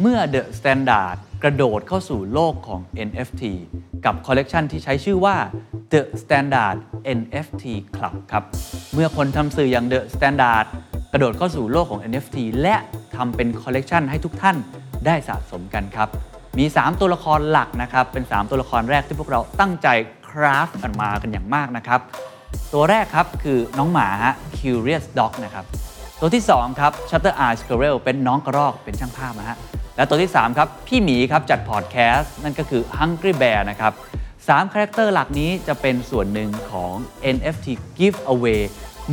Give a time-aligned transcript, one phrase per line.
[0.00, 3.42] เมื่อ The Standard กระโดดเข้าสู่โลกของ NFT
[4.04, 5.36] กับคอลเลกชันที่ใช้ชื่อว่า
[5.92, 6.76] The Standard
[7.18, 7.64] NFT
[7.96, 8.44] Club ครับ
[8.94, 10.66] เมื่อคนทำสื่ออย่าง The Standard
[11.12, 12.76] กระโดดเข้าสู่โลกของ NFT และ
[13.16, 14.56] ทำเป็นคอลเลกชันให้ทุกท่าน
[15.06, 16.08] ได้สะสมกันครับ
[16.58, 19.88] มี 3 ตัวละครหลักนะครับ เป็น 3 ตัวละครแรกที่พวกเราตั้งใจ
[20.28, 22.00] คราฟกันมากันอย่างมากนะครับ
[22.72, 25.64] ตัวแรกครับคือน้องหมาฮะ Curious Dog นะครับ
[26.20, 29.58] ตัวที่ 2 ครับ Shutter Eye Squirrel เป็นน้องกระรอกเป็นช่างภาพนะฮะ
[29.96, 33.92] และตัวที่ 3 ครับ พี่หมีครับจัดพอดแคสต์นั่นก็คือ Hungry Bear นะครับ
[34.32, 36.94] 3 character หลักนี้จะเป็นส่วนหนึ่งของ
[37.34, 37.66] NFT
[37.98, 38.62] Giveaway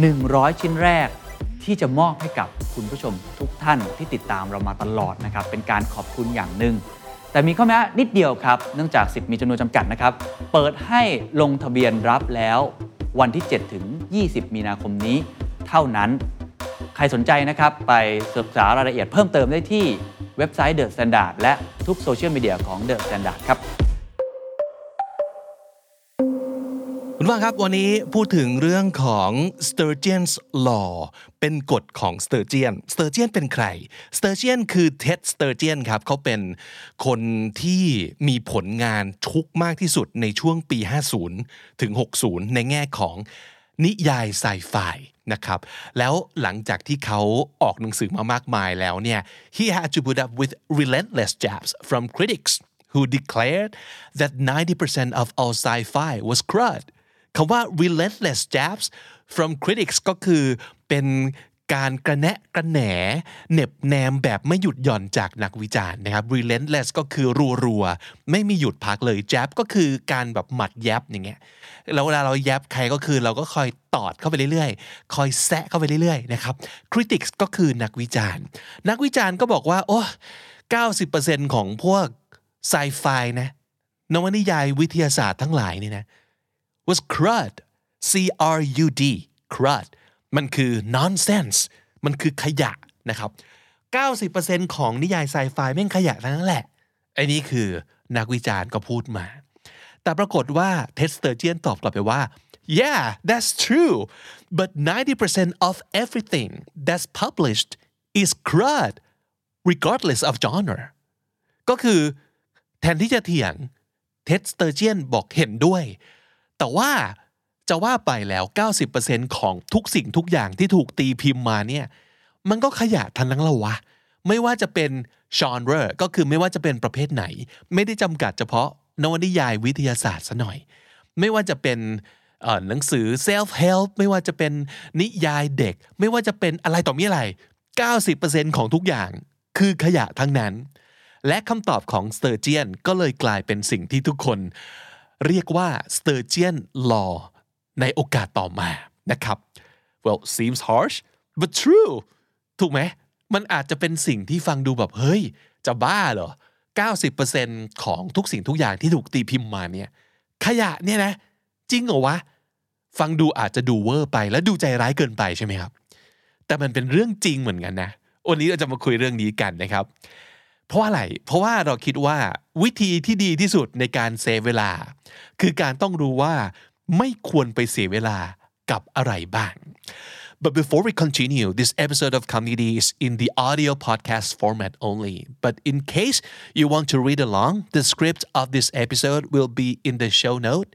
[0.06, 1.08] 100 ชิ้นแรก
[1.64, 6.76] ที่จะมอบให้กับคุณผู้ชมทุกท่านที่ติดตามเรามาตลอดนะครับ เป็นการขอบคุณอย่างหนึ่ง
[7.32, 10.14] แต่มีข้อแม้นิดเดียวครับ เนื่องจากสิทธิ์มีจำนวนจำกัดนะครับ
[10.54, 11.02] เปิดให้
[11.42, 12.60] ลงทะเบียนรับแล้ว
[13.20, 13.86] วันที่ 7 ถึง
[14.22, 15.18] 20 มีนาคมนี้
[15.68, 16.10] เท่านั้น
[17.02, 17.94] ครสนใจนะครับ ไป
[18.38, 19.86] ศึกษารายละเอียดเพิ่มเติมได้ที่
[20.38, 21.54] เว็บไซต์ The Standard และ
[21.88, 23.58] ทุกโซเชียลมีเดียของ The Standard ครับ
[27.18, 29.32] คุณฟังครับวันนี้พูดถึงเรื่องของ
[29.68, 30.34] Sturgeon's
[30.68, 30.92] Law
[31.40, 33.66] เป็นกฎของ Sturgeon Sturgeon เป็นใคร
[34.18, 36.42] Sturgeon คือ Ted Sturgeon ครับเขาเป็น
[37.06, 37.22] คน
[37.62, 37.84] ที่
[38.28, 40.80] มีผลงานทุกมากที่สุดในช่วงปี
[41.32, 41.92] 50 ถึง
[42.24, 43.18] 60 ในแง่ของ
[43.86, 44.76] นิยายไซไฟ
[45.34, 45.60] นะครับ
[45.98, 47.22] แล้วหลังจากที่เขา
[47.64, 49.22] ออกหนังสือมามากมายแล้วเนี่ย
[49.58, 52.54] he had to put up with relentless jabs from critics
[52.94, 53.72] who declared
[54.20, 56.86] that 90% of all sci-fi was crud
[57.36, 58.86] คำว่า relentless jabs
[59.36, 60.46] from critics ก็คือ
[60.88, 61.06] เป็น
[61.74, 62.80] การกระแนะกระแหน
[63.54, 67.28] เน็บแนมแบบไม่หยุดหย่อนจากนักวิจารณ์นะครับ relentless ก็คือ
[67.66, 71.40] รัวๆ ไม่มีหยุดพักเลย jab ก็คือการแบบหมัดแยบอย่างเงี้ย
[71.94, 76.56] แล้วเวลาเราแยบใครก็คือเราก็คอยตอดเข้าไปเรื่อยๆ คอยแซะเข้าไปเรื่อยๆนะครับ
[76.94, 78.44] critics ก็คือนักวิจารณ์
[78.90, 80.00] นักวิจารณ์ก็บอกว่าโอ้
[80.78, 82.06] 90%ของพวก
[82.70, 83.06] ไซไฟ
[83.40, 83.50] นะ
[84.14, 86.06] นวนิยายวิทยาศาสตร์ทั้งหลายนี่นะ
[86.88, 87.54] was crud
[88.10, 88.12] C
[88.58, 89.04] R U D
[89.54, 89.88] crud
[90.36, 91.60] มันคือ nonsense
[92.06, 92.72] มันคือขยะ
[93.10, 93.30] นะครับ
[94.04, 96.64] 90%ของนิยายไซไฟแม่งขยะทั้งนั้นแหละ
[97.16, 97.70] ไอ้นี่คือ
[98.18, 99.26] นักวิจารณ์ก็พูดมา
[100.04, 102.22] แต่ปรากฏว่า Ted Sturgeon ตอบกลับไปว่า
[102.80, 103.98] yeah that's true
[104.60, 104.70] but
[105.16, 106.50] 90% of everything
[106.88, 107.72] that's published
[108.22, 108.94] is crud
[109.70, 110.84] regardless of genre
[111.70, 112.02] ก็คือ
[112.82, 113.54] แทนที่จะเถียง
[114.26, 115.84] Ted Sturgeon บอกเห็นด้วย
[116.58, 116.92] แต่ว่า
[117.70, 118.44] จะว่าไปแล้ว
[118.90, 121.86] 90%ของทุกสิ่งทุกอย่างที่ถูกตีพิมพ์มาเนี่ย
[122.50, 123.76] มันก็ขยะทั้งนั้นละวะ
[124.28, 124.92] ไม่ว่าจะเป็น
[125.40, 127.24] genre ก็คือไม่ว่าจะเป็นประเภทไหน
[127.74, 128.68] ไม่ได้จำกัดเฉพาะ
[129.04, 130.58] นวนิยายวิทยาศาสตร์ซะหน่อย
[131.20, 131.80] ไม่ว่าจะเป็น
[132.68, 134.54] หนังสือ self help ไม่ว่าจะเป็น
[135.02, 137.22] นิยายเด็ก ไม่ว่าจะเป็นอะไรต่อมีอะไร
[137.90, 139.10] 90%ของทุกอย่าง
[139.58, 140.54] คือขยะทั้งนั้น
[141.28, 144.40] และคำตอบของ Sturgeon ก็เลยกลายเป็นสิ่งที่ทุกคน
[145.28, 146.56] เรียกว่า Sturgeon
[146.92, 147.14] Law
[147.82, 148.70] ในโอกาสต่อมา
[149.12, 149.38] นะครับ
[150.06, 150.98] well seems harsh
[151.40, 151.94] but true
[152.60, 152.80] ถูกไหม
[153.34, 155.22] มันอาจจะเป็นสิ่งที่ฟังดูแบบเฮ้ย
[155.66, 156.32] จะบ้าเหรอ
[157.10, 159.90] 90%ของทุกสิ่งทุกอย่างที่ถูกตีพิมพ์มาเนี่ย
[160.46, 161.14] ขยะเนี่ยนะ
[161.72, 162.16] จริงเหรอวะ
[163.00, 165.72] ฟังดูอาจจะดูเวอร์ไปและดูใจร้ายเกินไปใช่ไหมครับ
[166.46, 167.90] แต่มันเป็นเรื่องจริงเหมือนกันนะ
[168.30, 169.86] วันนี้เราจะมาคุยเรื่องนี้กันนะครับ
[170.68, 172.18] เพราะอะไร เพราะว่าเราคิดว่า
[172.64, 174.72] วิธีที่ดีที่สุดในการเซฟเวลา
[175.42, 176.34] คือการต้องรู้ว่า
[176.98, 178.18] ไม่ควรไปเสียเวลา
[178.72, 179.56] กับอะไรบ้าง
[180.42, 185.28] But before we continue, this episode of Comedy is in the audio podcast format only.
[185.42, 186.22] But in case
[186.60, 190.38] you want to read along, the script of this episode will be in the show
[190.38, 190.70] note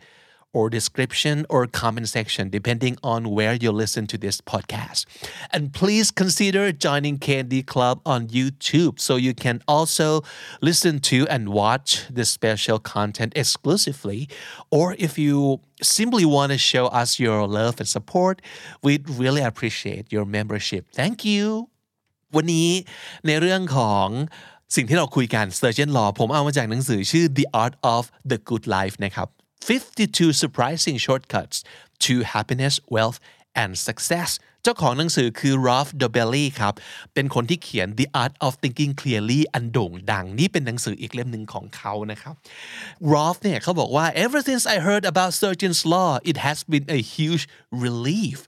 [0.53, 5.05] or description or comment section, depending on where you listen to this podcast.
[5.51, 10.23] And please consider joining Candy Club on YouTube so you can also
[10.61, 14.27] listen to and watch the special content exclusively.
[14.71, 18.41] Or if you simply want to show us your love and support,
[18.81, 20.83] we'd really appreciate your membership.
[20.91, 21.69] Thank you.
[22.35, 22.69] วันนี้
[23.27, 24.07] ในเรื่องของ
[24.75, 29.27] สิ่งที่เราคุยกัน Surgeon Law ผมเอามาจากหนังสือชื่อ The Art of the Good Life นะครับ
[29.66, 31.64] 52 surprising shortcuts
[31.98, 33.18] to happiness, wealth
[33.62, 34.30] and Success
[34.62, 36.74] เจ้าของหนังสือคือ Ralph Dobelli ครับ
[37.14, 42.34] เป็นคนที่เขียน The Art of Thinking Clearly อันโด่งดัง นี่เป็นหนังสืออีกเล่มหนึ่งของเขานะครับ
[43.12, 47.44] Ralph เนี่ยเขาบอกว่า Ever since I heard about Sturgeon's Law it has been a huge
[47.84, 48.38] relief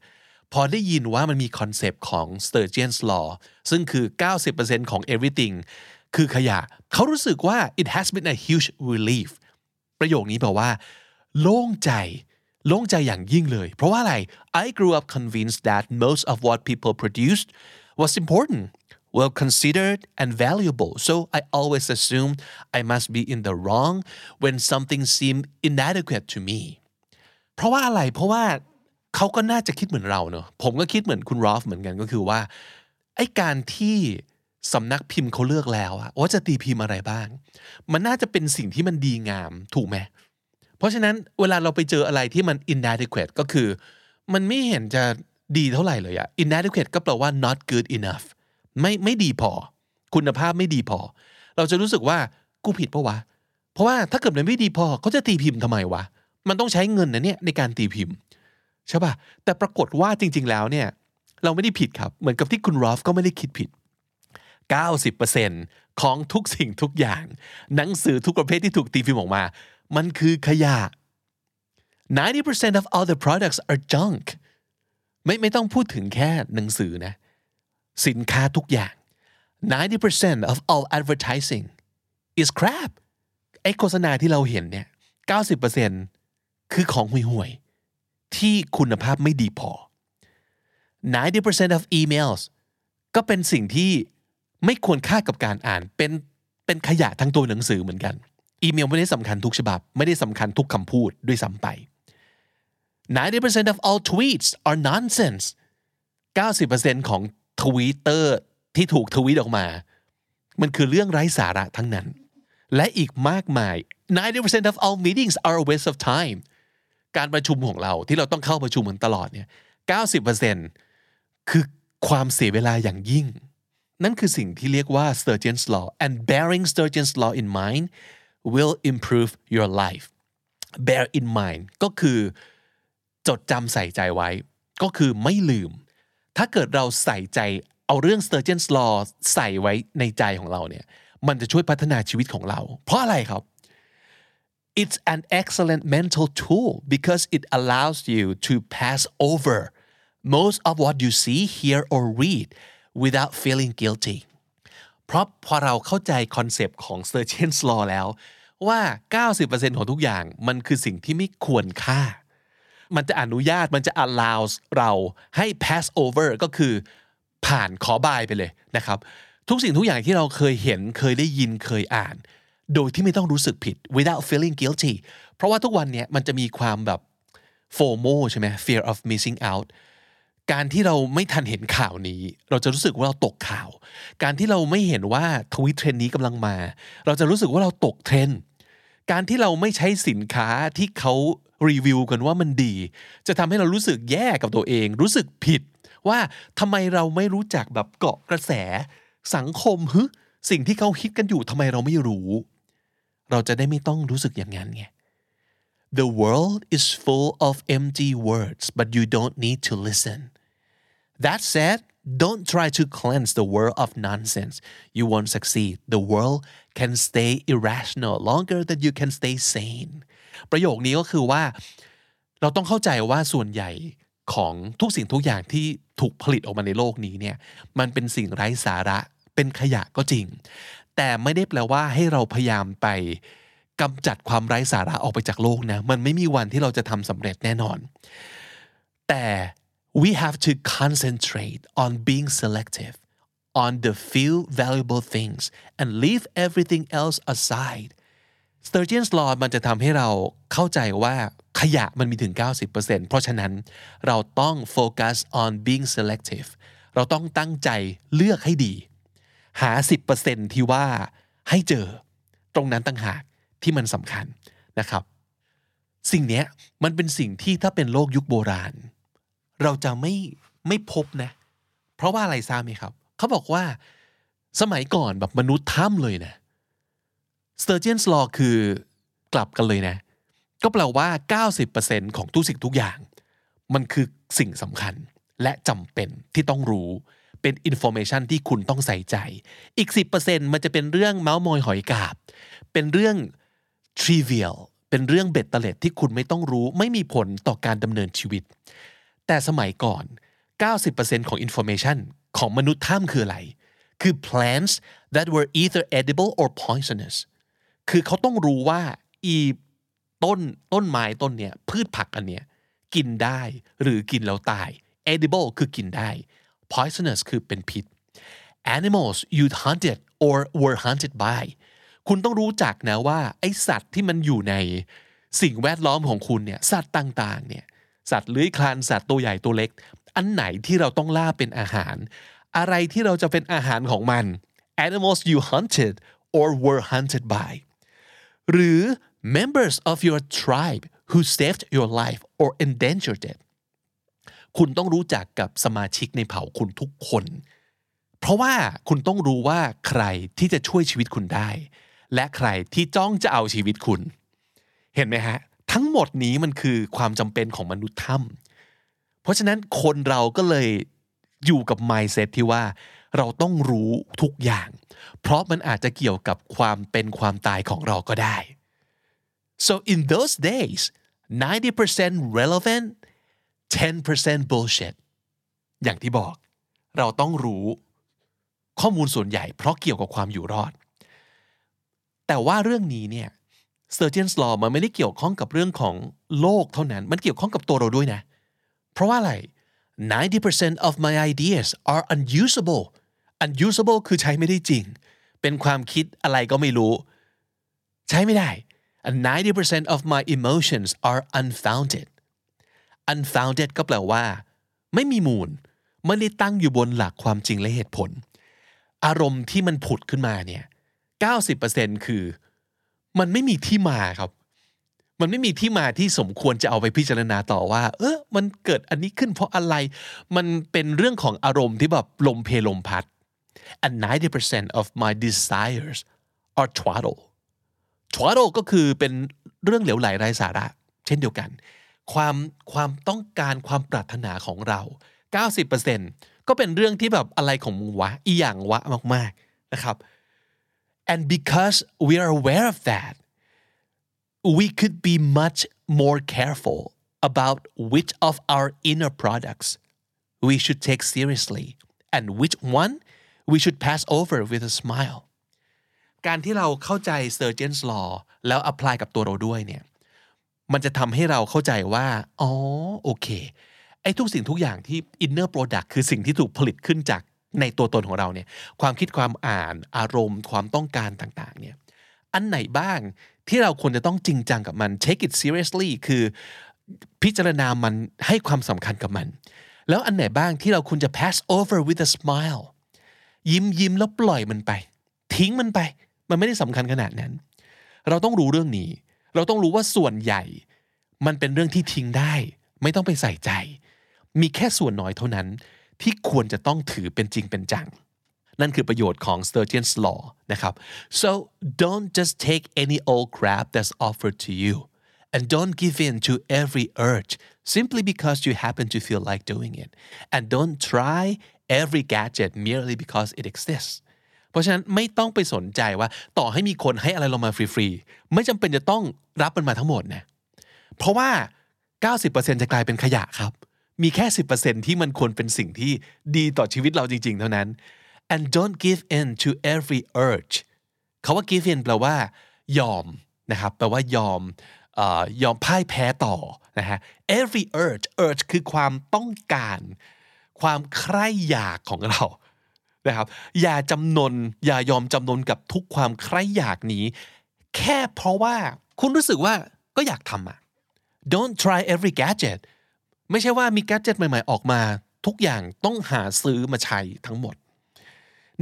[0.52, 3.28] พอได้ยินว่ามันมีคอนเซปต์ของ Sturgeon's Law
[3.70, 4.04] ซึ่งคือ
[4.48, 5.54] 90%ของ everything
[6.16, 6.58] คือขยะ
[6.92, 9.30] เขารู้สึกว่า it has been a huge relief
[10.00, 10.70] ประโยคนี้แปลว่า
[11.40, 11.92] โล่งใจ
[12.66, 14.14] โล่งใจอย่างยิ่งเลย เพราะว่าอะไร
[14.64, 17.48] I grew up convinced that most of what people produced
[18.00, 18.62] was important
[19.16, 22.36] well considered and valuable so I always assumed
[22.78, 23.94] I must be in the wrong
[24.42, 26.60] when something seemed inadequate to me
[27.56, 28.44] เพราะว่าอะไร เพราะว่า
[29.16, 32.40] เขาก็น่าจะคิดเหมือนเราเนอะผมก็คิดเหมือนคุณรอฟเหมือนกันก็คือว่า
[33.16, 33.96] ไอ้การที่
[34.72, 37.26] สำนักพิมพ์เขาเลือกแล้วอะว่าจะตีพิมพ์อะไรบ้าง
[37.92, 39.96] มันน่าจะเป็นสิ่งที่มันดีงามถูกไหม
[40.78, 43.68] เพราะฉะนั้นเวลาเราไปเจออะไรที่มัน inadequate ก็คือ
[44.32, 45.02] มันไม่เห็นจะ
[45.58, 48.24] ดีเท่าไหร่เลยอะ inadequate ก็แปลว่า not good enough
[48.80, 49.52] ไม่ไม่ดีพอ
[50.14, 50.98] คุณภาพไม่ดีพอ
[51.56, 52.18] เราจะรู้สึกว่า
[52.64, 53.16] กูผิดปะวะ
[53.72, 56.02] เพราะว่าถ้าเกิดมันไม่ดีพอเขาจะตีพิมพ์ทำไมวะ
[56.48, 58.14] มันต้องใช้เงินนะเนี่ยในการตีพิมพ์
[58.88, 59.12] ใช่ป่ะ
[59.44, 60.86] แต่ปรากฏว่าจริง ๆ แล้วเนี่ย
[61.44, 63.68] เราไม่ได้ผิดครับ เหมือนกับที่คุณรอฟก็ไม่ได้คิดผิด
[64.84, 67.24] 90%ของทุกสิ่งทุกอย่าง
[67.76, 69.42] หนังสือทุกประเภทที่ถูกตีพิมพ์ออกมา
[69.96, 70.78] มันคือขยะ
[72.18, 74.24] 90% of all the products are junk
[75.24, 77.12] ไม่ไม่ต้องพูดถึงแค่หนังสือนะ
[78.06, 78.92] สินค้าทุกอย่าง
[79.72, 81.66] 90% of all advertising
[82.42, 82.90] is crap
[83.62, 84.86] ไอโฆษณาที่เราเห็นเนี่ย
[86.00, 89.72] 90%คือของห่วยๆ ที่คุณภาพไม่ดีพอ
[91.14, 92.40] 90% of emails
[93.14, 93.92] ก็เป็นสิ่งที่
[94.64, 96.12] ไม่ควรค่ากับการอ่าน เป็น
[96.66, 98.14] เป็นขยะทั้งตัวหนังสือเหมือนกัน
[98.66, 101.66] อีเมลไม่ได้สำคัญทุกฉบับ ไม่ได้สำคัญทุกคำพูดด้วยซ้ำไป
[103.16, 105.44] 90% of all tweets are nonsense
[106.28, 107.22] 90%ของ
[107.62, 108.36] ทวีตเตอร์
[108.76, 109.66] ที่ถูกทวีตออกมา
[110.60, 112.06] มันคือเรื่องไร้สาระทั้งนั้น
[112.76, 113.76] และอีกมากมาย
[114.26, 116.38] 90% of all meetings are a waste of time
[117.16, 119.46] การประชุมของเราที่เราต้องเข้าประชุมเหมือนตลอดเนี่ย
[120.68, 121.64] 90%คือ
[122.08, 123.26] ความเสียเวลาอย่างยิ่ง
[124.04, 127.84] นั่นคือสิ่งที่เรียกว่า Sturgeon's Law and bearing Sturgeon's Law in mind
[128.53, 130.05] will improve your life
[130.87, 132.19] bear in mind ก็คือ
[133.27, 134.29] จดจำใส่ใจไว้
[134.83, 135.71] ก็คือไม่ลืม
[136.37, 137.39] ถ้าเกิดเราใส่ใจ
[137.87, 138.93] เอาเรื่อง Sturgeon's Law
[139.33, 140.85] ใส่ไว้ในใจของเราเนี่ย
[141.27, 143.43] มันจะช่วยพัฒนาชีวิตของเรา เพราะอะไรครับ
[144.81, 149.59] It's an excellent mental tool because it allows you to pass over
[150.37, 152.47] most of what you see, hear, or read
[153.03, 154.17] without feeling guilty
[155.05, 158.07] เพราะพอเราเข้าใจคอนเซปต์ของ Sturgeon's Law แล้ว
[158.68, 158.80] ว่า
[159.34, 162.02] 90%ของทุกอย่างมันคือสิ่งที่ไม่ควรค่า
[162.96, 164.40] มันจะอนุญาตมันจะ allow
[164.76, 164.90] เรา
[165.36, 166.72] ให้ pass over ก็คือ
[167.46, 168.98] ผ่านขอบายไปเลยนะครับ
[169.48, 172.16] ทุกสิ่งทุกอย่างที่เราเคยเห็นเคยได้ยินเคยอ่าน
[172.74, 174.94] โดยที่ไม่ต้องรู้สึกผิด without feeling guilty
[175.36, 177.00] เพราะว่าทุกวันเนี้ยมันจะมีความแบบ
[177.76, 179.66] FOMO ใช่ไหม fear of missing out
[180.52, 182.20] การที่เราไม่ทันเห็นข่าวนี้
[182.50, 183.68] เราจะรู้สึกว่าเราตกข่าว
[184.22, 186.56] การที่เราไม่เห็นว่าทวิตเทรนนี้กำลังมา
[187.06, 188.30] เราจะรู้สึกว่าเราตกเทรน
[189.10, 190.48] การที่เราไม่ใช้สินค้า
[190.78, 191.14] ที่เขา
[191.68, 192.74] รีวิวกันว่ามันดี
[193.26, 195.62] จะทำให้เรารู้สึกแย่กับตัวเอง รู้สึกผิด
[196.08, 196.18] ว่า
[196.58, 198.52] ทำไมเราไม่รู้จักแบบเกาะกระแส
[199.34, 200.02] สังคมฮึ
[200.50, 202.28] สิ่งที่เขาฮิตกันอยู่ทำไมเราไม่รู้
[203.30, 204.84] เราจะได้ไม่ต้องรู้สึกอย่างนั้นไง
[205.98, 210.20] The world is full of empty words but you don't need to listen
[211.24, 211.78] That said
[212.22, 214.54] don't try to cleanse the world of nonsense
[214.98, 216.38] you won't succeed the world
[216.78, 219.92] can stay irrational longer than you can stay sane
[220.50, 221.42] ประโยคนี้ก็คือว่า
[222.40, 223.70] เราต้องเข้าใจว่าส่วนใหญ่
[224.34, 225.66] ของทุกสิ่งทุกอย่างที่
[226.00, 227.36] ถูกผลิตออกมาในโลกนี้เนี่ย
[227.78, 228.98] มันเป็นสิ่งไร้สาระ
[229.34, 230.26] เป็นขยะก็จริง
[230.96, 232.88] แต่ไม่ได้แปลว่าให้เราพยายามไป
[233.80, 237.78] กำจัดความไร้สาระออกไปจากโลกนะมันไม่มีวันที่เราจะทำสำเร็จแน่นอน
[239.08, 239.24] แต่
[240.02, 242.94] we have to concentrate on being selective
[243.64, 245.42] on the few valuable things
[245.78, 247.90] and leave everything else aside
[248.68, 250.08] Sturgeon's Law มันจะทำให้เรา
[250.52, 251.14] เข้าใจว่า
[251.60, 252.32] ขยะมันมีถึง
[252.70, 253.52] 90%เพราะฉะนั้น
[254.06, 256.48] เราต้อง focus on being selective
[256.94, 257.70] เราต้องตั้งใจ
[258.14, 258.74] เลือกให้ดี
[259.60, 259.72] หา
[260.12, 260.86] 10%ที่ว่า
[261.50, 261.86] ให้เจอ
[262.54, 263.22] ตรงนั้นตั้งหาก
[263.62, 264.26] ที่มันสำคัญ
[264.78, 265.02] นะครับ
[266.12, 266.42] สิ่งนี้
[266.84, 268.72] มันเป็นสิ่งที่ถ้าเป็นโลกยุคโบราณ
[269.62, 270.14] เราจะไม่
[270.68, 271.30] ไม่พบนะ
[271.96, 273.64] เพราะว่าอะไรทราบไหมครับ เขาบอกว่า
[274.60, 276.34] สมัยก่อนแบบมนุษย์ถ้ำเลยนะ
[277.62, 278.56] Sturgeon's Law คือ
[279.34, 279.96] กลับกันเลยนะ
[280.62, 281.08] ก็แปลว่า
[281.62, 282.98] 90%ของทุกสิ่งทุกอย่าง
[283.74, 284.06] มันคือ
[284.38, 284.94] สิ่งสำคัญ
[285.42, 286.90] และจำเป็นที่ต้องรู้
[287.42, 289.16] เป็น information ที่คุณต้องใส่ใจ
[289.78, 289.88] อีก
[290.22, 292.14] 10%มันจะเป็นเรื่องเมาส์มอยหอยกาบ
[292.72, 293.16] เป็นเรื่อง
[294.00, 294.56] trivial
[294.90, 298.42] เป็นเรื่องเบ็ดเตล็ดที่คุณไม่ต้องรู้ ไม่มีผลต่อการดำเนินชีวิต
[299.26, 300.04] แต่สมัยก่อน
[300.66, 301.98] 90%ของ information
[302.38, 303.38] ของมนุษย์ถ้ำคืออะไร
[304.02, 304.72] คือ plants
[305.14, 307.16] that were either edible or poisonous
[307.90, 308.82] คือเขาต้องรู้ว่า
[309.24, 309.36] อี
[310.24, 310.40] ต้น
[310.72, 312.44] ต้นไม้ต้นเนี้ยพืชผักอันเนี้ย
[312.94, 313.40] กินได้
[313.82, 314.68] หรือกินแล้วตาย
[315.12, 316.10] edible คือกินได้
[316.72, 317.84] poisonous คือเป็นพิษ
[318.76, 321.44] animals you hunted or were hunted by
[322.08, 324.54] คุณต้องรู้จักนะว่าไอสัตว์ที่มันอยู่ใน
[325.42, 327.64] สิ่งแวดล้อมของคุณเนี่ยสัตว์ต่างๆเนี่ย
[328.10, 329.70] สัตว์เลื้อยคลานสัตว์ตัวใหญ่ตัวเล็ก
[330.16, 331.96] อันไหนที่เราต้องล่าเป็นอาหาร
[332.56, 334.24] อะไรที่เราจะเป็นอาหารของมัน
[334.86, 335.94] animals you hunted
[336.38, 337.52] or were hunted by
[338.50, 338.80] หรือ
[339.38, 343.38] members of your tribe who saved your life or endangered it
[344.58, 347.24] คุณต้องรู้จักกับสมาชิกในเผ่าคุณทุกคน
[348.20, 348.54] เพราะว่า
[348.88, 350.02] คุณต้องรู้ว่าใคร
[350.38, 351.50] ที่จะช่วยชีวิตคุณได้
[352.14, 354.00] และใครที่จ้องจะเอาชีวิตคุณ
[354.96, 355.38] เห็นไหมฮะ
[355.72, 360.68] ทั้งหมดนี้มันคือความจำเป็นของมนุษย์ถ้ำเพราะฉะนั้นคนเราก็เลย
[361.46, 362.62] อยู่กับ mindset ที่ว่า
[363.16, 363.90] เราต้องรู้
[364.22, 364.68] ทุกอย่าง
[365.22, 368.36] เพราะมันอาจจะเกี่ยวกับความเป็นความตายของเราก็ได้
[369.66, 370.82] so in those days
[371.42, 372.86] 90% relevant
[373.76, 374.94] 10% bullshit
[375.84, 376.34] อย่างที่บอก
[376.98, 377.64] เราต้องรู้
[378.80, 380.72] ข้อมูลส่วนใหญ่เพราะเกี่ยวกับความอยู่รอด
[382.26, 383.28] แต่ว่าเรื่องนี้เนี่ย
[383.96, 385.94] Surgeon's Law มันไม่ได้เกี่ยวข้องกับเรื่องของ
[386.40, 388.20] โลกเท่านั้น มันเกี่ยวข้องกับตัวเราด้วยนะ
[388.92, 389.32] เพราะว่าอะไร
[390.10, 392.84] 90% of my ideas are unusable
[393.44, 394.84] unusable คือใช้ไม่ได้จริง
[395.40, 396.92] เป็นความคิดอะไรก็ไม่รู้
[398.08, 398.50] ใช้ไม่ได้
[399.08, 399.16] and
[399.56, 402.08] 90% of my emotions are unfounded
[403.12, 404.24] unfounded ก็แปลว่า
[404.94, 405.48] ไม่มีมูล
[406.06, 408.10] ไม่ได้ตั้งอยู่บนหลักความจริงและเหตุผล
[409.04, 410.64] อารมณ์ที่มันผุดขึ้นมาเนี่ย
[411.34, 412.22] 90%คือ
[413.18, 414.30] มันไม่มีที่มาครับ
[415.20, 419.74] มันไม่มีที่มาที่สมควรจะเอาไปพิจารณาต่อว่า เออมันเกิดอันนี้ขึ้นเพราะอะไร
[420.36, 423.04] มันเป็นเรื่องของอารมณ์ที่แบบลมเพลมพัด
[423.84, 423.94] and
[424.38, 425.98] 90% of my desires
[426.60, 427.18] are twaddle
[428.14, 429.12] twaddle ก็คือเป็น
[429.64, 430.66] เรื่องเหลวไหลไร้สาระ
[431.06, 431.48] เช่นเดียวกัน
[432.12, 432.36] ความ
[432.72, 434.80] ความต้องการความปรารถนาของเรา
[435.64, 438.80] 90%ก็เป็นเรื่องที่แบบอะไรของมึงวะอีหยังวะ
[439.14, 439.96] มากๆนะครับ
[441.11, 443.13] and because we are aware of that
[444.59, 445.59] we could be much
[446.01, 446.81] more careful
[447.29, 447.59] about
[447.93, 449.69] which of our inner products
[450.47, 451.67] we should take seriously
[452.15, 452.93] and which one
[453.51, 455.19] we should pass over with a smile
[456.27, 458.09] การที่เราเข้าใจ Surgeon's Law
[458.47, 459.83] แล้ว apply กับตัวเราด้วยเนี่ย
[460.73, 462.07] มันจะทำให้เราเข้าใจว่า
[462.41, 462.51] อ๋อ
[463.03, 463.27] โอเค
[464.01, 467.21] ไอ้ทุกสิ่งทุกอย่างที่ inner product คือสิ่งที่ถูกผลิตขึ้นจาก
[467.60, 468.46] ในตัวตนของเราเนี่ย
[468.80, 471.76] ความคิดความอ่านอารมณ์ ความต้องการต่างๆเนี่ย
[472.34, 472.98] อันไหนบ้าง
[473.48, 476.22] ที่เราควรจะต้องจริงจังกับมัน take it seriously คือ
[477.22, 477.94] พิจารณามัน
[478.26, 479.26] ให้ความสำคัญกับมัน
[479.88, 482.62] แล้วอันไหนบ้างที่เราควรจะ pass over with a smile
[483.50, 484.72] ยิ้มยิ้มแล้วปล่อยมันไป
[485.34, 485.80] ทิ้งมันไป
[486.30, 487.32] มันไม่ได้สำคัญขนาดนั้น
[488.08, 488.90] เราต้องรู้เรื่องนี้
[489.34, 490.42] เราต้องรู้ว่าส่วนใหญ่
[491.26, 492.34] มันเป็นเรื่องที่ทิ้งได้
[492.82, 493.50] ไม่ต้องไปใส่ใจ
[494.40, 495.46] มีแค่ส่วนน้อยเท่านั้น
[496.02, 497.86] ที่ควรจะต้องถือเป็นจริงเป็นจัง
[498.60, 500.20] นั่นคือประโยชน์ของ Sturgeon's Law
[500.52, 500.74] นะครับ
[501.20, 501.30] so
[501.82, 504.74] don't just take any old crap that's offered to you
[505.34, 507.32] and don't give in to every urge
[507.76, 509.90] simply because you happen to feel like doing it
[510.34, 511.24] and don't try
[511.80, 513.94] every gadget merely because it exists
[514.50, 519.02] เพราะฉะนั้นไม่ต้องไปสนใจว่าต่อให้มีคนให้อะไรเรามาฟรีๆ ไม่จำเป็นจะต้อง
[519.42, 520.22] รับมันมาทั้งหมดนะ
[520.98, 521.30] เพราะว่า
[521.94, 523.52] 90%จะกลายเป็นขยะครับ
[524.02, 524.26] มีแค่
[524.56, 525.92] 10%ที่มันควรเป็นสิ่งที่
[526.36, 527.68] ดีต่อชีวิตเราจริง ๆ เท่านั้น
[528.34, 530.56] and don't give in to every urge
[531.22, 532.14] เขาว่า give in แปลว่า
[532.78, 533.06] ยอม
[533.52, 534.40] นะครับแปลว่ายอม
[534.98, 535.00] อ
[535.42, 536.36] ยอมพ่ายแพ้ต่อ
[536.78, 536.98] นะฮะ
[537.40, 539.80] every urge urge คือความต้องการ
[540.60, 542.22] ความใคร่อยากของเรา
[543.06, 543.26] นะครับ
[543.62, 544.34] อย่าจำนน
[544.66, 547.04] อย่ายอมจำนนกับทุกความใคร่อยากนี้
[547.76, 548.56] แค่เพราะว่า
[549.00, 549.54] คุณรู้สึกว่า
[549.96, 550.58] ก็อยากทำอะ
[551.32, 552.60] don't try every gadget
[553.30, 554.82] ไม่ใช่ว่ามีแกจิตใหม่ ๆ ออกมา
[555.26, 557.56] ทุกอย่างต้องหาซื้อมาใช้ทั้งหมด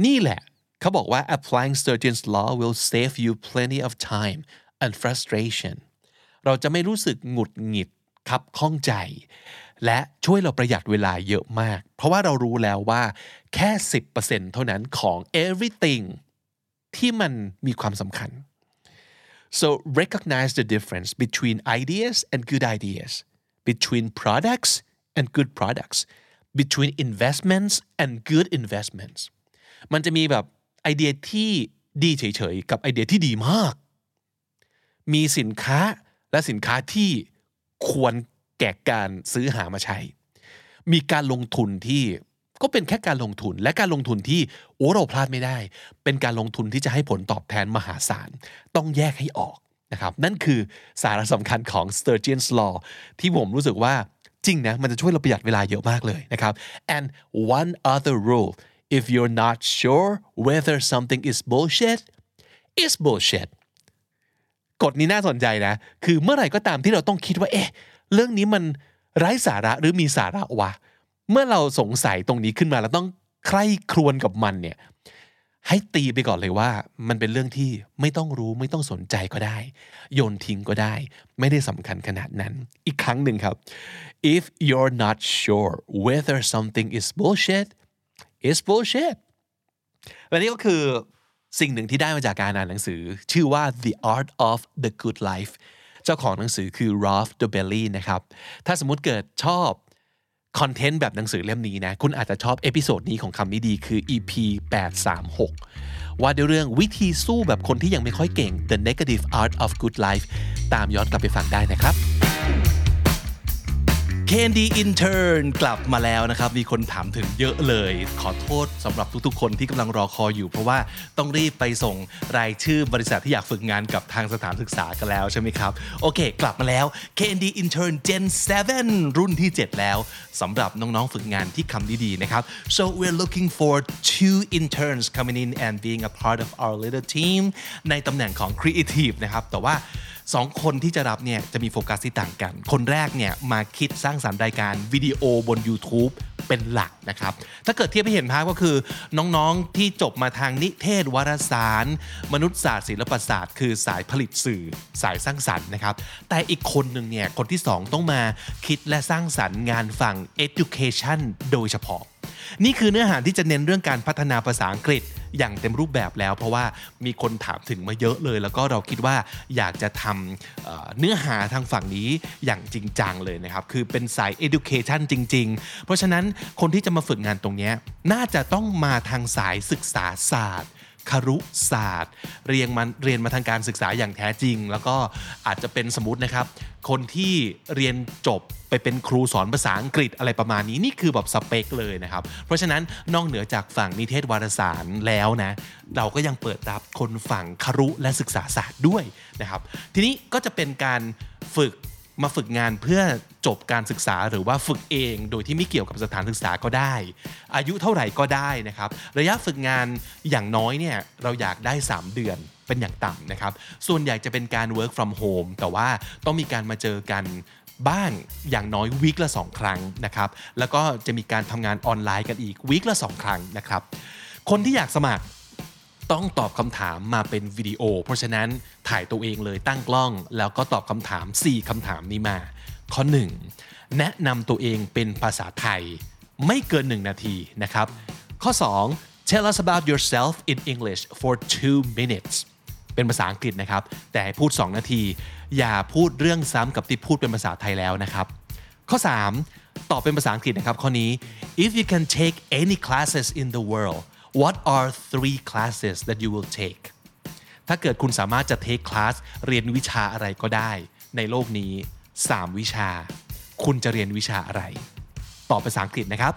[0.05, 0.39] นี่แหละ
[0.79, 4.39] เขาบอกว่า applying Sturgeon's law will save you plenty of time
[4.83, 5.75] and frustration
[6.45, 7.89] เราจะไม่รู้สึกหงุดหงิด
[8.29, 8.93] ขับข้องใจ
[9.85, 13.03] และช่วยเราประหยัดเวลาเยอะมาก เพราะว่าเรารู้แล้วว่า
[13.53, 13.71] แค่
[14.11, 16.03] 10%เท่านั้นของ everything
[16.95, 17.33] ที่มัน
[17.67, 18.29] มีความสำคัญ
[19.59, 19.67] so
[20.01, 23.11] recognize the difference between ideas and good ideas
[23.69, 24.71] between products
[25.17, 25.99] and good products
[26.59, 29.21] between investments and good investments
[29.93, 30.45] มันจะมีแบบ
[30.83, 31.51] ไอเดียที่
[32.03, 33.73] ดีเฉยๆ กับไอเดียที่ดีมาก
[35.13, 35.79] มีสินค้า
[36.31, 37.11] และสินค้าที่
[37.89, 38.13] ควร
[38.59, 39.97] แก่การซื้อหามาใช้
[40.91, 42.03] มีการลงทุนที่
[42.61, 44.41] ก็เป็นแค่การลงทุนและการลงทุนที่
[44.75, 45.57] โอ้เราพลาดไม่ได้
[46.03, 48.29] เป็นการลงทุนที่จะให้ผลตอบแทนมหาศาล
[48.75, 49.57] ต้องแยกให้ออก
[49.91, 50.59] นะครับนั่นคือ
[51.01, 52.73] สาระสำคัญของ Sturgeon's Law
[53.19, 53.93] ที่ผมรู้สึกว่า
[54.45, 56.53] จริงนะมันจะช่วยเราประหยัดเวลาเยอะมากเลยนะครับ
[56.95, 57.05] and
[57.59, 58.51] one other rule
[58.97, 60.11] if you're not sure
[60.45, 61.99] whether something is bullshit
[62.81, 63.49] it's bullshit
[64.83, 65.73] กฎนี้น่าสนใจนะ
[66.05, 67.69] คือเมื่อไหร่ก็ตามที่เราต้องคิดว่า เอ๊ะ
[68.13, 68.63] เรื่องนี้มัน
[69.17, 70.71] ไร้สาระหรือมีสาระวะ
[71.31, 73.07] เมื่อเราสงสัยตรงนี้ขึ้นมาแล้วต้อง
[73.47, 74.77] ใคร่ครวญกับมันเนี่ย
[75.67, 76.69] ให้ตีไปก่อนเลยว่า
[77.07, 79.57] มันเป็นเรื่องที่ไม่ต้องรู้ไม่ต้องสนใจก็ได้
[80.15, 80.93] โยนทิ้งก็ได้
[81.39, 82.53] ไม่ได้สำคัญขนาดนั้น
[82.87, 83.55] อีกครั้งหนึ่งครับ
[84.35, 85.73] if you're not sure
[86.05, 87.67] whether something is bullshit
[88.47, 89.17] it's bullshit
[90.29, 90.81] และนี่ก็คือ
[91.59, 95.53] สิ่งหนึ่งที่ได้มาจากการอ่านหนังสือ ชื่อว่า The Art of the Good Life
[96.05, 98.21] เจ้าของหนังสือคือ Rolf d o b e l l i นะครับ
[98.65, 99.71] ถ้าสมมติเกิดชอบ
[100.59, 104.31] content แบบหนังสือเล่มนี้นะ คุณอาจจะชอบ episode นี้ของคำนี้ดีคือ EP
[105.31, 110.25] 836 ว่าด้วยเรื่องวิธีสู้แบบคนที่ยังไม่ค่อยเก่ง The Negative Art of Good Life
[110.73, 112.24] ตามย้อนกลับไปฟังได้นะครับ
[114.31, 120.77] Candy Intern กลับมาแล้วนะครับ มีคนถามถึงเยอะเลย ขอโทษสำหรับทุกๆ คนที่กำลังรอคอยอยู่ เพราะว่า
[121.17, 121.95] ต้องรีบไปส่ง
[122.37, 126.85] รายชื่อบริษัทที่อยากฝึกงานกับทางสถานศึกษากันแล้วใช่ไหมครับ โอเค กลับมาแล้ว
[127.19, 128.23] Candy Intern Gen
[128.71, 129.97] 7 รุ่นที่ 7 แล้ว
[130.41, 132.43] สำหรับน้องๆ ฝึกงานที่คำดีๆนะครับ
[132.75, 133.73] so we're looking for
[134.13, 137.41] two interns coming in and being a part of our little team
[137.89, 139.75] ในตำแหน่งของ Creative นะครับแต่ว่า
[140.33, 146.13] สองคนที่จะรับเนี่ยจะมีโฟกัสที่ต่างกัน คนแรกเนี่ยมาคิดสร้างสรรค์รายการวิดีโอบน YouTube
[146.47, 147.33] เป็นหลักนะครับ
[147.65, 148.75] ถ้าเกิดเทียบให้เห็นภาพก็คือ
[149.17, 151.85] น้องๆที่จบมาทางนิเทศวารสาร
[152.33, 154.63] มนุษยศาสตร์ศิลปศาสตร์ คือสายผลิตสื่อ
[155.01, 155.95] สายสร้างสรรค์นะครับ
[156.29, 158.21] แต่อีกคนหนึ่งเนี่ยคนที่สองต้องมา
[158.67, 161.19] คิดและสร้างสรรค์งานฝั่ง education
[161.51, 162.03] โดยเฉพาะ
[162.63, 165.03] นี่คือเนื้อหาที่จะเน้นเรื่องการพัฒนาภาษาอังกฤษ
[165.37, 166.63] อย่างเต็มรูปแบบแล้ว เพราะว่า
[167.05, 169.15] มีคนถามถึงมาเยอะเลย แล้วก็เราคิดว่า
[169.55, 172.09] อยากจะทำเเนื้อหาทางฝั่งนี้
[172.45, 176.23] อย่างจริงจังเลยนะครับ คือเป็นสาย education จริง ๆ เพราะฉะนั้น
[176.61, 177.71] คนที่จะมาฝึกงานตรงนี้
[178.13, 180.71] น่าจะต้องมาทางสายศึกษาศาสตร์
[181.09, 181.37] ครุ
[181.71, 182.13] ศาสตร์
[182.49, 184.95] เรียนมาเรียนมาทางการศึกษาอย่างแท้จริง แล้วก็
[185.47, 186.45] อาจจะเป็นสมมตินะครับ
[186.89, 187.33] คนที่
[187.75, 187.95] เรียน
[188.27, 192.81] จบไปเป็นครูสอนภาษาอังกฤษอะไรประมาณนี้นี่คือแบบสเปคเลยนะครับ เพราะฉะนั้น
[193.13, 195.51] นอกเหนือจากฝั่งนิเทศวารสารแล้วนะ
[195.97, 199.03] เราก็ยังเปิดรับคนฝั่งครุและศึกษาศาสตร์ด้วย
[199.41, 199.61] นะครับ
[199.93, 201.01] ทีนี้ก็จะเป็นการ
[201.55, 201.73] ฝึก
[202.23, 203.01] มาฝึกงานเพื่อ
[203.45, 206.93] จบการศึกษาหรือว่าฝึกเองโดยที่ไม่เกี่ยวกับสถานศึกษาก็ได้
[207.55, 209.85] อายุเท่าไหร่ก็ได้นะครับ ระยะฝึกงาน
[210.29, 213.53] อย่างน้อยเนี่ยเราอยากได้ 3 เดือนเป็นอย่างต่ำนะครับ
[213.87, 215.87] ส่วนใหญ่จะเป็นการ work from home แต่ว่า
[216.25, 217.23] ต้องมีการมาเจอกัน
[217.89, 218.11] บ้าง
[218.51, 223.81] อย่างน้อยวีคละ 2 ครั้งนะครับ แล้วก็จะมีการทำงานออนไลน์กันอีกวีคละ 2 ครั้งนะครับ
[224.49, 225.23] คนที่อยากสมัคร
[226.11, 228.47] ต้องตอบคำถามมาเป็นวิดีโอ เพราะฉะนั้น
[228.89, 232.37] ถ่ายตัวเองเลยตั้งกล้อง แล้วก็ตอบคำถาม 4คำถามนี้มา
[232.93, 233.03] ข้อ
[233.49, 235.81] 1 แนะนำตัวเองเป็นภาษาไทย
[236.47, 237.87] ไม่เกิน 1 นาทีนะครับ
[238.43, 238.51] ข้อ
[238.91, 242.35] 2 tell us about yourself in English for two minutes
[242.95, 245.01] เป็นภาษาอังกฤษนะครับ แต่ให้พูด 2 นาที
[245.57, 248.25] อย่าพูดเรื่องซ้ำกับที่พูดเป็นภาษาไทยแล้วนะครับ
[248.89, 248.97] ข้อ
[249.43, 251.09] 3 ตอบเป็นภาษาอังกฤษนะครับข้อนี้
[251.65, 254.01] if you can take any classes in the world
[254.41, 256.83] what are three classes that you will take
[257.67, 259.15] ถ้าเกิดคุณสามารถจะเทคคลาส
[259.47, 260.71] เรียนวิชาอะไรก็ได้
[261.17, 261.71] ในโลกนี้
[262.15, 262.89] 3 วิชา
[263.63, 264.63] คุณจะเรียนวิชาอะไร
[265.51, 266.33] ตอบภาษาอังกฤษนะครับ